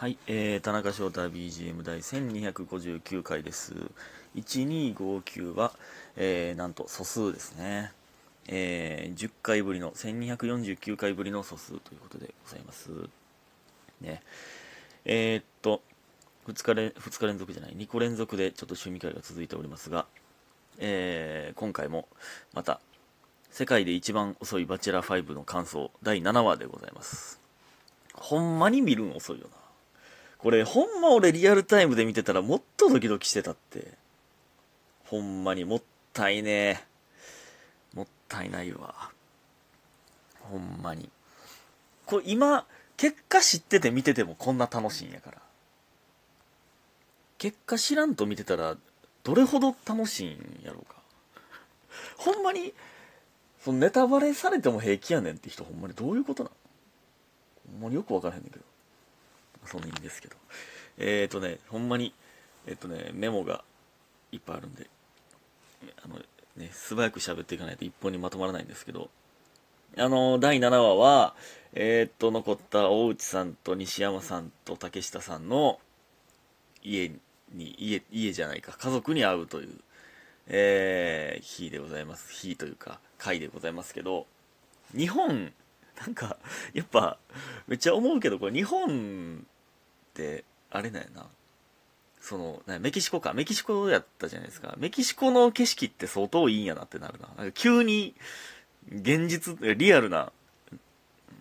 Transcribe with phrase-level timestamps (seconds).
[0.00, 3.74] はい、えー、田中翔太 BGM 第1259回です。
[4.34, 5.72] 1259は、
[6.16, 7.92] えー、なんと素数ですね。
[8.48, 12.88] えー、10回ぶりの、1249回ぶりの素数ということでございます。
[14.00, 14.22] ね。
[15.04, 15.82] えー、っと、
[16.48, 20.06] 2日連、2日連続じゃない、2個連続でちょっと趣味会が続いておりますが、
[20.78, 22.08] えー、今回も
[22.54, 22.80] また、
[23.50, 27.38] 世界で一番遅いバチェラー5の感想第7話でございます。
[28.14, 29.59] ほんまに見るん遅いよな。
[30.42, 33.92] これ、ほんま俺リアルタイムで見てたらもっとドキドキしてたって。
[35.04, 35.82] ほんまにもっ
[36.12, 36.78] たいねえ。
[37.94, 39.10] もったいないわ。
[40.50, 41.10] ほんまに。
[42.06, 42.66] これ今、
[42.96, 45.38] 結果知ってて見ててもこんな楽しいんやから。
[47.38, 48.76] 結果知らんと見てたら、
[49.24, 50.96] どれほど楽しいんやろうか。
[52.16, 52.72] ほんまに、
[53.62, 56.56] そのネタバレされても平気やねんって人ほんまにどういうことなの
[57.72, 58.64] ほんまによくわからへんねんけど。
[59.70, 60.36] そんないいんですけど。
[60.98, 62.12] えっ、ー、とね、ほんまに、
[62.66, 63.64] えっ、とね、メモが
[64.32, 64.86] いっぱいあるんで、
[66.04, 66.16] あの、
[66.56, 69.10] ね、素早く喋っていかないと一本にまとまらないんですけど、
[69.96, 71.34] あの、第7話は、
[71.72, 75.78] えっ、と、残った大内さんと西山さんと竹下さんの
[76.82, 77.12] 家
[77.52, 79.68] に、家、家じゃないか、家族に会うという、
[80.48, 82.32] えー、日でございます。
[82.32, 84.26] 日というか、回でございますけど、
[84.96, 85.52] 日本、
[86.00, 86.38] なんか、
[86.72, 87.18] やっぱ、
[87.68, 89.46] めっちゃ思うけど、これ日本
[90.20, 91.26] って、あれだよな。
[92.20, 93.32] その、なメキシコか。
[93.32, 94.74] メキシコやったじゃないですか。
[94.78, 97.28] メキシコの景色って相当いいんやなってなるな。
[97.38, 98.14] なんか急に、
[98.92, 100.30] 現実、リアルな、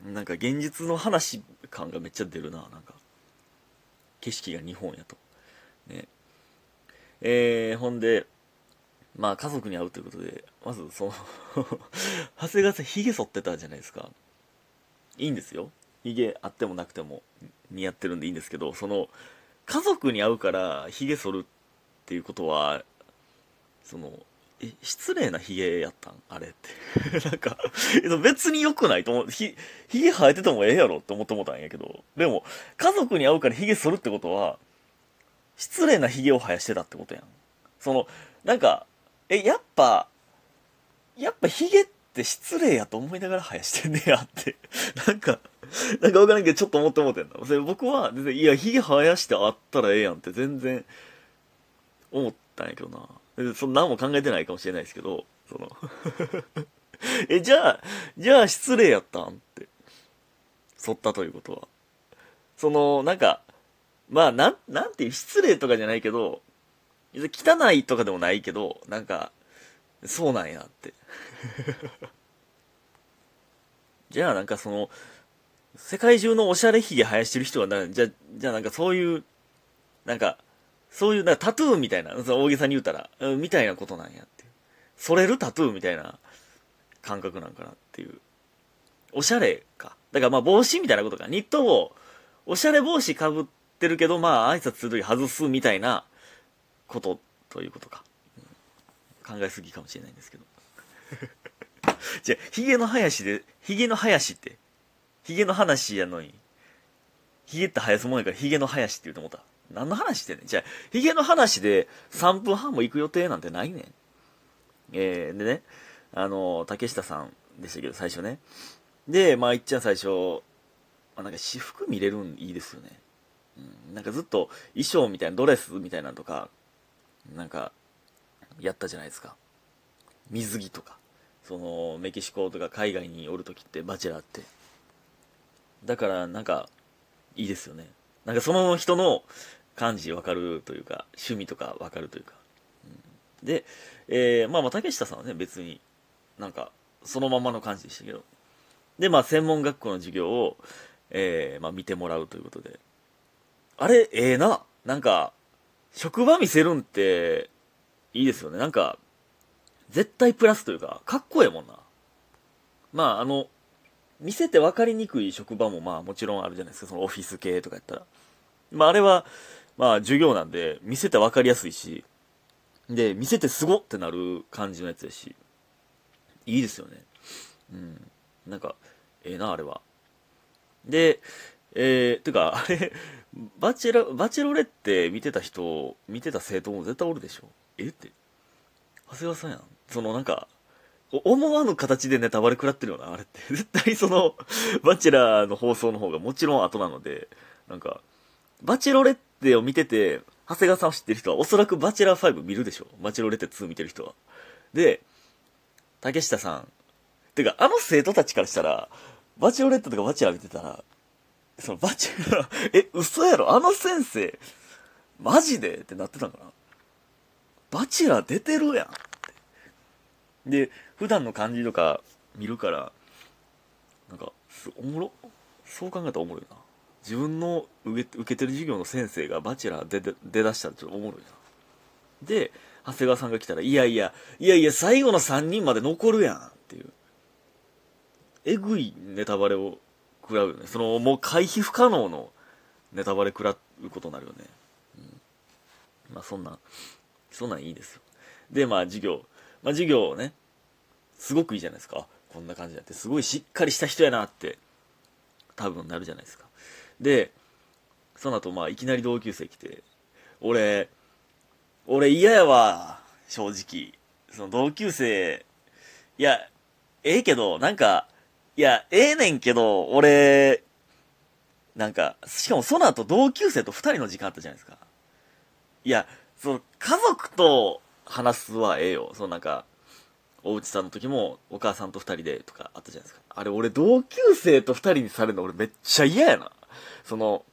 [0.06, 2.60] なんか現実の話感がめっちゃ出るな。
[2.72, 2.94] なんか、
[4.22, 5.18] 景色が日本やと。
[5.88, 6.08] ね。
[7.22, 8.26] えー、ほんで、
[9.18, 11.14] まあ家族に会うということで、まずその
[12.40, 14.10] 長谷川さん髭剃ってたじゃないですか。
[15.18, 15.72] いいんですよ。
[16.04, 17.22] 髭あってもなくても
[17.72, 19.10] 似合ってるんでいいんですけど、その、
[19.66, 21.46] 家族に会うから髭剃るっ
[22.06, 22.84] ていうことは、
[23.84, 24.12] その、
[24.62, 26.22] え、失礼な髭やったん？
[26.28, 27.20] あれって。
[27.30, 27.58] なんか、
[28.22, 29.28] 別に良くないと思う。
[29.30, 29.56] ひ、
[29.88, 32.44] 髭生えててもええやろって思ってもたんやけど、でも、
[32.78, 34.60] 家族に会うから髭剃るってことは、
[35.56, 37.24] 失礼な髭を生やしてたってことやん。
[37.80, 38.08] その、
[38.44, 38.86] なんか、
[39.30, 40.08] え、やっぱ、
[41.16, 41.92] やっぱ髭って
[42.24, 44.56] 失礼やと思いながら生やしてんねやって。
[45.08, 45.40] なんか、
[46.02, 47.36] なんかわからんけどちょっと思って思ってんだ。
[47.46, 50.86] それ僕は全然、いや、髭生やしてあったらええやんって全然
[52.12, 53.54] 思ったんやけどな。
[53.54, 55.70] そんなんも考えてないかもしれないですけど、その
[57.30, 57.84] え、じゃあ、
[58.18, 59.68] じゃあ失礼やったんって。
[60.78, 61.68] 剃ったということは。
[62.58, 63.42] その、なんか、
[64.10, 66.42] まあ、なん、なんていう、失礼とかじゃないけど、
[67.14, 69.32] 汚いとかでもないけど、なんか、
[70.06, 70.94] そうなんやって。
[74.10, 74.90] じゃあなんかその、
[75.76, 79.24] 世界中のおしゃれ髭生やしてる人はな、じゃ、じゃあなんかそういう、
[80.06, 80.38] なんか、
[80.90, 84.50] そういう、なタトゥーみたいな、大げさに言ったら、みたいなことなんやっていう。
[84.98, 86.18] それるタトゥーみたいな
[87.02, 88.20] 感覚なんかなっていう。
[89.14, 89.96] おしゃれか。
[90.12, 91.28] だからまあ帽子みたいなことか。
[91.28, 91.96] ニットを、
[92.46, 93.46] おしゃれ帽子かぶっ
[93.80, 96.06] てるけど、まあ挨拶するとき外すみたいな
[96.88, 98.04] ことということか。
[99.30, 100.44] 考えすぎかもしれないんですけど。
[102.24, 104.58] じゃあ、ヒゲの生やしで、ヒゲの生やしって、
[105.24, 106.34] ヒゲの話やのに、
[107.46, 109.44] ヒゲって生やすもんやからヒゲの生やしって言うと思った。
[109.72, 110.48] 何の話してんねん。
[110.48, 113.94] じゃあ、ヒゲの話で3分半も行く予定なんてないねん。
[114.94, 115.62] えー、でね、
[116.14, 118.40] あの、竹下さんでしたけど、最初ね。
[119.08, 120.42] で、まあ、いっちゃん最初、
[121.16, 123.00] あ、なんか私服見れるんいいですよね。
[123.58, 126.50] うん、なんかずっと衣装みたいな、ドレスみたいなのとか、
[127.36, 127.72] なんか、
[128.60, 129.36] やったじゃないですか。
[130.30, 130.98] 水着とか。
[131.44, 134.42] その、メキシコとか海外におるときって、バチェラーって。
[135.86, 136.70] だから、なんか、
[137.36, 137.88] いいですよね。
[138.26, 139.24] なんかその人の
[139.76, 142.34] 感じわかるというか、趣味とかわかるというか。
[143.42, 143.66] うん、で、
[144.08, 145.80] えー、まあまあ、竹下さんはね、別に、
[146.38, 146.72] なんか、
[147.04, 148.24] そのままの感じでしたけど。
[149.00, 150.58] で、まあ、専門学校の授業を、
[151.10, 152.80] えー、まあ、見てもらうということで。
[153.78, 154.62] あれ、ええー、な。
[154.86, 155.32] なんか、
[155.94, 157.50] 職場見せるんって、
[158.14, 158.58] いいですよね。
[158.58, 158.98] なんか、
[159.90, 161.80] 絶対プラスというか、かっこええもんな。
[162.94, 163.48] まあ、あの、
[164.20, 166.88] 見せて分かりにくい職場もまあもちろんあるじゃないですか。
[166.88, 168.06] そのオフィス系とかやったら。
[168.72, 169.26] まああれは、
[169.78, 172.04] まあ授業なんで、見せて分かりやすいし、
[172.90, 175.36] で、見せてすごってなる感じのやつやし、
[176.46, 177.04] いいですよね。
[177.74, 178.12] うん。
[178.48, 178.76] なんか、
[179.24, 179.82] ええな、あれは。
[180.86, 181.22] で、
[181.76, 182.92] えー、てか、あれ、
[183.60, 187.48] バチェラ、バチェロレって見てた人、見てた生徒も絶対おるでしょ。
[187.80, 187.88] え？
[187.88, 188.12] って。
[189.08, 189.62] 長谷川さんやん。
[189.90, 190.48] そのなんか、
[191.12, 193.40] 思わぬ形でネタバレ食らってるよな、あれって。
[193.50, 194.36] 絶対その、
[194.84, 197.28] バチェラーの放送の方がもちろん後なので、
[197.68, 198.02] なんか、
[198.62, 204.14] バチェロレッテを見てて、長谷川さんを知ってる人はおそらくバチェラー5見るでしょバチェロレッテ2見てる人は。
[204.74, 205.02] で、
[206.02, 206.72] 竹下さん。
[207.36, 208.90] てか、あの生徒たちからしたら、
[209.38, 210.84] バチェロレッテとかバチェラー見てたら、
[211.60, 213.52] そのバチェラー、え、嘘やろ？
[213.52, 214.40] あの先生、
[215.20, 215.78] マジで？
[215.78, 216.46] ってなってたんかな
[217.72, 218.90] バチェラー出てるやんっ
[220.46, 220.68] て。
[220.68, 222.02] で、普段の感じとか
[222.36, 222.92] 見るから、
[224.10, 224.32] なんか、
[224.78, 225.12] おもろ？
[225.66, 226.58] そう考えたらおもろいな。
[227.04, 231.28] 自分の受け受けてる授業の先生がバチェラー出出だしたらちょっとおもろいな。
[232.24, 232.52] で、
[232.86, 236.92] 長谷川さんが来たら、いやいや、いやいや、最後の3人まで残るやんっていう。
[238.46, 239.78] えぐいネタバレを
[240.22, 240.66] 食らうよね。
[240.66, 242.32] その、もう回避不可能の
[242.94, 244.46] ネタバレ食らうことになるよね。
[244.98, 245.02] う
[246.14, 246.58] ん、まあそんな、
[247.32, 248.02] そんなんいいですよ。
[248.52, 249.26] で、まあ授業。
[249.64, 250.34] まあ授業ね、
[251.18, 252.08] すごくいいじゃないですか。
[252.34, 254.58] こんな感じだって、すごいしっかりした人やなって、
[255.56, 256.46] 多分なるじゃないですか。
[257.02, 257.32] で、
[258.16, 259.84] その後まあいきなり同級生来て、
[260.42, 260.90] 俺、
[261.88, 263.94] 俺嫌やわ、正直。
[264.32, 265.46] その同級生、
[266.18, 266.40] いや、
[267.04, 268.08] ええけど、なんか、
[268.56, 270.64] いや、ええねんけど、俺、
[271.76, 274.78] なんか、しかもその後同級生と二人の時間あったじゃないですか。
[275.86, 276.06] いや、
[276.40, 279.12] その、家族と話すはええよ。
[279.14, 279.66] そのなんか、
[280.44, 283.22] おうちさんの時もお母さんと二人でとかあったじゃないですか。
[283.30, 286.52] あれ俺同級生と二人にされるの俺めっちゃ嫌やな。
[287.04, 287.44] その、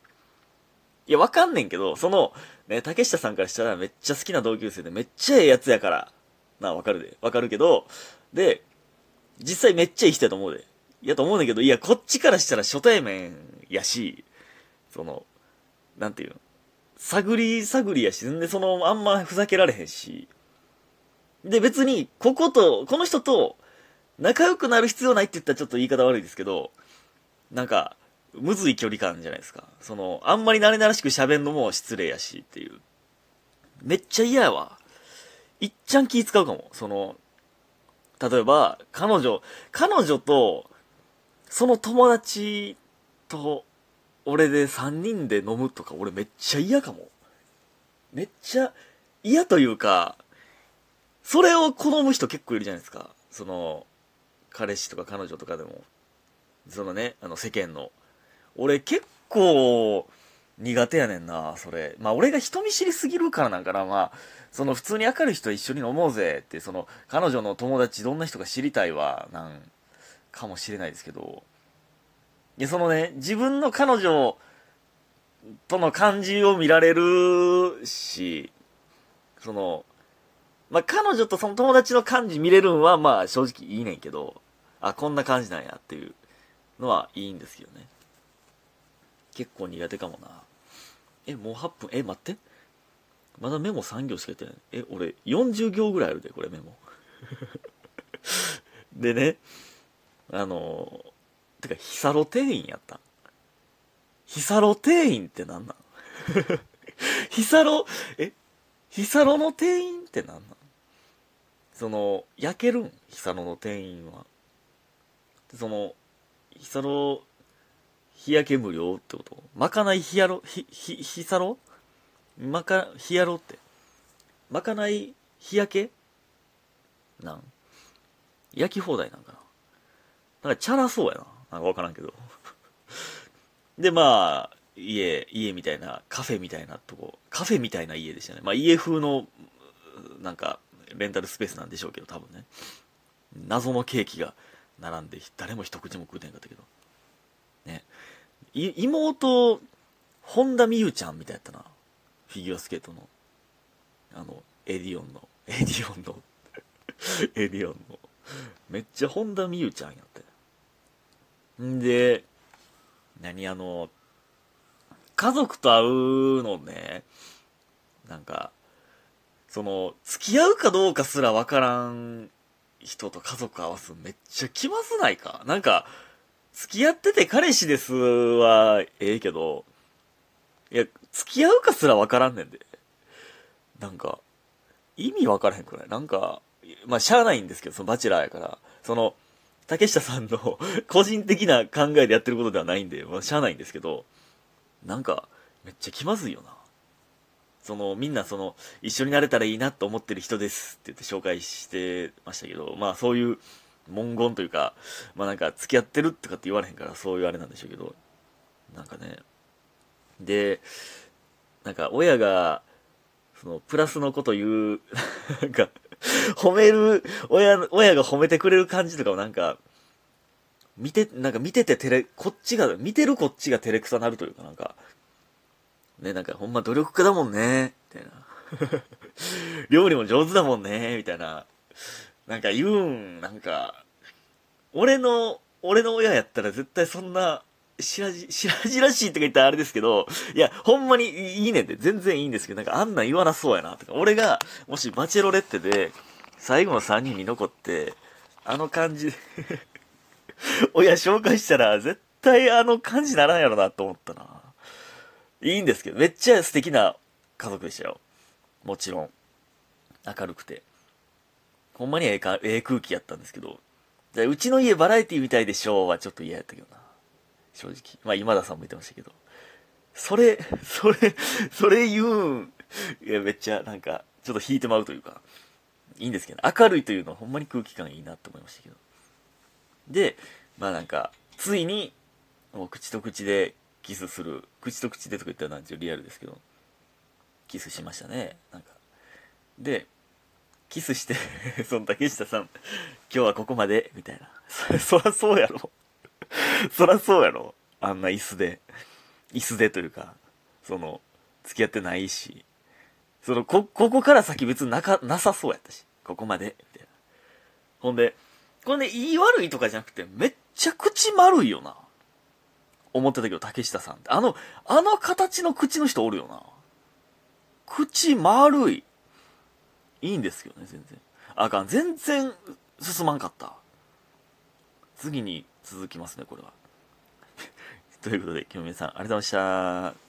[1.08, 2.32] いやわかんねんけど、その、
[2.68, 6.12] ね、竹下さんからしたらめっちゃ好きな同級生でめっちゃええやつやから、
[6.60, 7.16] なわかるで。
[7.20, 7.86] わかるけど、
[8.32, 8.62] で、
[9.40, 10.64] 実際めっちゃいい人やと思うで。
[11.02, 13.36] いやと思うねんけど、いや、こっちからしたら初対面
[13.68, 14.24] やし、
[14.90, 15.24] その、
[15.98, 16.36] なんていうの、
[16.96, 20.28] 探り探りやし、んでその、あんまふざけられへんし、
[21.44, 23.56] で、別に、ここと、この人と、
[24.19, 26.72] 仲良くなる必要ないって言ったらちょっと言い方悪いですけど、
[27.52, 27.96] なんか、
[28.34, 29.64] むずい距離感じゃないですか。
[29.81, 32.81] その、あんまり慣れ慣らしく喋んのも失礼やしっていう。
[33.82, 34.78] めっちゃ嫌やわ。
[35.60, 36.69] いっちゃん気使うかも。
[36.72, 37.16] その、
[38.20, 40.70] 例えば、彼女、彼女と、
[41.48, 42.76] その友達
[43.28, 43.64] と、
[44.26, 47.08] 俺で3人で飲むとか、俺めっちゃ嫌かも。
[48.12, 48.73] めっちゃ
[49.23, 50.17] 嫌というか、
[51.23, 53.11] それを好む人結構いるじゃないですか。
[53.31, 53.87] その、
[54.50, 55.82] 彼氏とか彼女とかでも。
[56.69, 57.93] そのね、あの世間の。
[58.56, 60.08] 俺結構
[60.58, 61.94] 苦手やねんな、それ。
[62.00, 64.12] まあ俺が人見知りすぎるからなんかな、まあ、
[64.50, 69.61] その普通に明るい人一緒に飲もうぜって、その彼女の友達どんな人か知りたいは、なん
[70.32, 71.44] かもしれないですけど。
[72.58, 74.37] いや、そのね、自分の彼女
[75.69, 78.50] との感じを見られるし、
[79.38, 79.85] その、
[80.70, 84.41] まあ、彼女とその友達の感じ見れるんは、まあ、正直いいねんけど、
[84.81, 86.14] あ、こんな感じなんやっていう
[86.81, 87.87] のはいいんですけどね。
[89.35, 90.29] 結構苦手かもな。
[91.26, 92.38] え、もう8分、え、待って。
[93.38, 94.55] まだメモ3行しかやってない。
[94.73, 96.75] え、俺、40行ぐらいあるで、これメモ。
[98.94, 99.37] でね、
[100.32, 101.05] あの
[101.61, 103.00] てか、ヒサロ店員やった。
[104.26, 105.76] ヒサロ店員ってなんなん？
[107.31, 107.87] ヒサロ、
[108.19, 108.32] え、
[108.91, 110.43] ヒサロの店員ってなんなん？
[111.75, 112.93] その、焼けるん？
[113.08, 114.26] ヒサロの店員は。
[115.55, 115.94] その、
[116.58, 117.23] ヒサロ、
[118.14, 119.43] 日焼け無料ってこと？
[119.55, 121.58] まかないヒヤロ、ヒ、ヒ、ヒサロ？
[122.38, 123.58] まか、ヒヤロって。
[124.51, 125.91] まかない日焼け？
[127.22, 127.53] なん？
[128.55, 129.39] 焼き放題なんかな？
[130.43, 131.27] なんかチャラそうやな。
[131.56, 132.13] なんかわからんけど。
[133.79, 138.41] で、まあ、家、家みたいな、カフェみたいなとこ、カフェみたいな家でしたね。
[138.43, 139.27] まあ家風の、
[140.20, 140.58] なんか、
[140.94, 142.44] レンタルスペースなんでしょうけど、多分ね。
[143.48, 144.34] 謎のケーキが
[144.79, 146.63] 並んで、誰も一口も食うてんかったけど。
[147.65, 147.84] ね。
[148.53, 149.60] 妹、
[150.20, 151.65] 本田美優ちゃんみたいやったな。
[152.29, 153.08] フィギュアスケートの。
[154.15, 155.27] あの、エディオンの。
[155.46, 156.22] エディオンの。
[157.34, 157.98] エディオンの。
[158.69, 160.22] めっちゃ本田美優ちゃんやって。
[161.63, 162.25] んで、
[163.20, 163.89] 何あの、
[165.17, 167.03] 家族と会うのね、
[168.08, 168.51] なんか、
[169.48, 172.31] その、付き合うかどうかすらわからん
[172.81, 175.43] 人と家族合わすめっちゃ気まずないか？
[175.46, 175.86] なんか、
[176.53, 179.65] 付き合ってて彼氏ですはええけど、
[180.70, 182.60] いや、付き合うかすらわからんねんで。
[183.79, 184.19] なんか、
[184.96, 185.89] 意味わからへんくらい？
[185.89, 186.43] なんか、
[186.86, 189.15] まあ、しゃあないんですけど、そのバチェラーやから、その、
[189.67, 190.58] 竹下さんの
[190.89, 194.05] 個人的な考えでやってることではないんで、まあ、しゃあないんですけど、
[194.85, 195.29] なんか、
[195.65, 196.56] めっちゃ気まずいよな。
[197.63, 203.39] その、みんなその、一緒になれたらいいなと思ってる人ですって言って紹介してましたけど、まあそういう
[203.89, 204.75] 文言というか、
[205.17, 207.96] まあなんか付き合ってるとかって言われへんからそういうあれなんでしょうけど、
[208.77, 209.17] なんかね。
[210.20, 210.61] で、
[211.65, 212.63] なんか親が、
[213.41, 214.81] その、プラスのこと言う、
[215.43, 215.69] なんか、
[216.36, 219.58] 褒める、親、親が褒めてくれる感じとかもなんか、
[220.76, 224.76] 見て、なんか見てて照れ、こっちが、見てるこっちが照れくさなるというかなんか、
[226.00, 228.82] ね、なんかほんま努力家だもんね、みたいな。
[229.70, 231.46] 料理も上手だもんね、みたいな。
[232.26, 233.84] なんか言うん、なんか、
[234.72, 237.43] 俺の、俺の親やったら絶対そんな、
[237.78, 243.92] 白じ、白々しいとか言ったらあれですけど、いや、ほんまにいいねんで、全然いいんですけど、なんかあんなん言わなそうやな、とか。
[243.94, 245.92] 俺が、もしバチェロレッテで、
[246.38, 247.94] 最後の3人に残って、
[248.44, 249.16] あの感じ で
[250.72, 254.26] 親紹介したら、絶対あの感じならんやろな、と思ったな。
[255.42, 256.96] いいんですけど、めっちゃ素敵な
[257.36, 258.00] 家族でしたよ。
[258.64, 259.10] もちろん。
[260.06, 260.62] 明るくて。
[261.74, 263.60] ほんまにええか、ええ空気やったんですけど、
[264.14, 266.85] うちの家バラエティみたいでしょうはちょっと嫌やったけどな。
[267.56, 267.98] 正直。
[268.05, 269.13] まあ今田さんも言ってましたけど。
[269.94, 270.96] それ、 それ、
[271.51, 272.53] それ言うん、
[273.03, 275.20] いやめっちゃなんか、ちょっと引いてまうというか、
[275.98, 278.77] いいんですけど、明るいというのはほんまに空気感いいなって思いましたけど。
[279.89, 280.17] で、
[280.58, 281.93] まあなんか、ついに、
[282.53, 284.44] もう口と口でキスする。
[284.60, 286.39] 口と口でとか言ったらなんちゅうリアルですけど、
[287.48, 288.36] キスしましたね。
[288.53, 288.72] なんか。
[289.58, 289.86] で、
[290.69, 291.15] キスして
[291.65, 292.51] その竹下さん、今
[293.10, 294.29] 日はここまで、みたいな。
[294.48, 295.70] そ、 そらそうやろ。
[296.73, 297.55] そらそうやろ。
[297.81, 298.61] あんな椅子で。
[299.32, 300.15] 椅子でというか、
[300.63, 301.01] その、
[301.44, 302.44] 付き合ってないし。
[303.23, 305.85] その、こ、ここから先別になか、なさそうやったし。
[306.05, 306.89] ここまで、みたいな。
[307.81, 308.15] ほんで、
[308.65, 311.77] これね、言い悪いとかじゃなくて、めっちゃ口丸いよな。
[312.93, 314.11] 思ってたけど、竹下さんって。
[314.11, 316.43] あの、あの形の口の人おるよな。
[317.67, 318.85] 口丸い。
[320.03, 321.01] いいんですけどね、全然。
[321.35, 322.32] あかん、全然
[322.81, 323.55] 進まんかった。
[324.96, 326.53] 次に続きますね、これは。
[328.01, 330.06] ということで、きょめさん、ありがとうございました。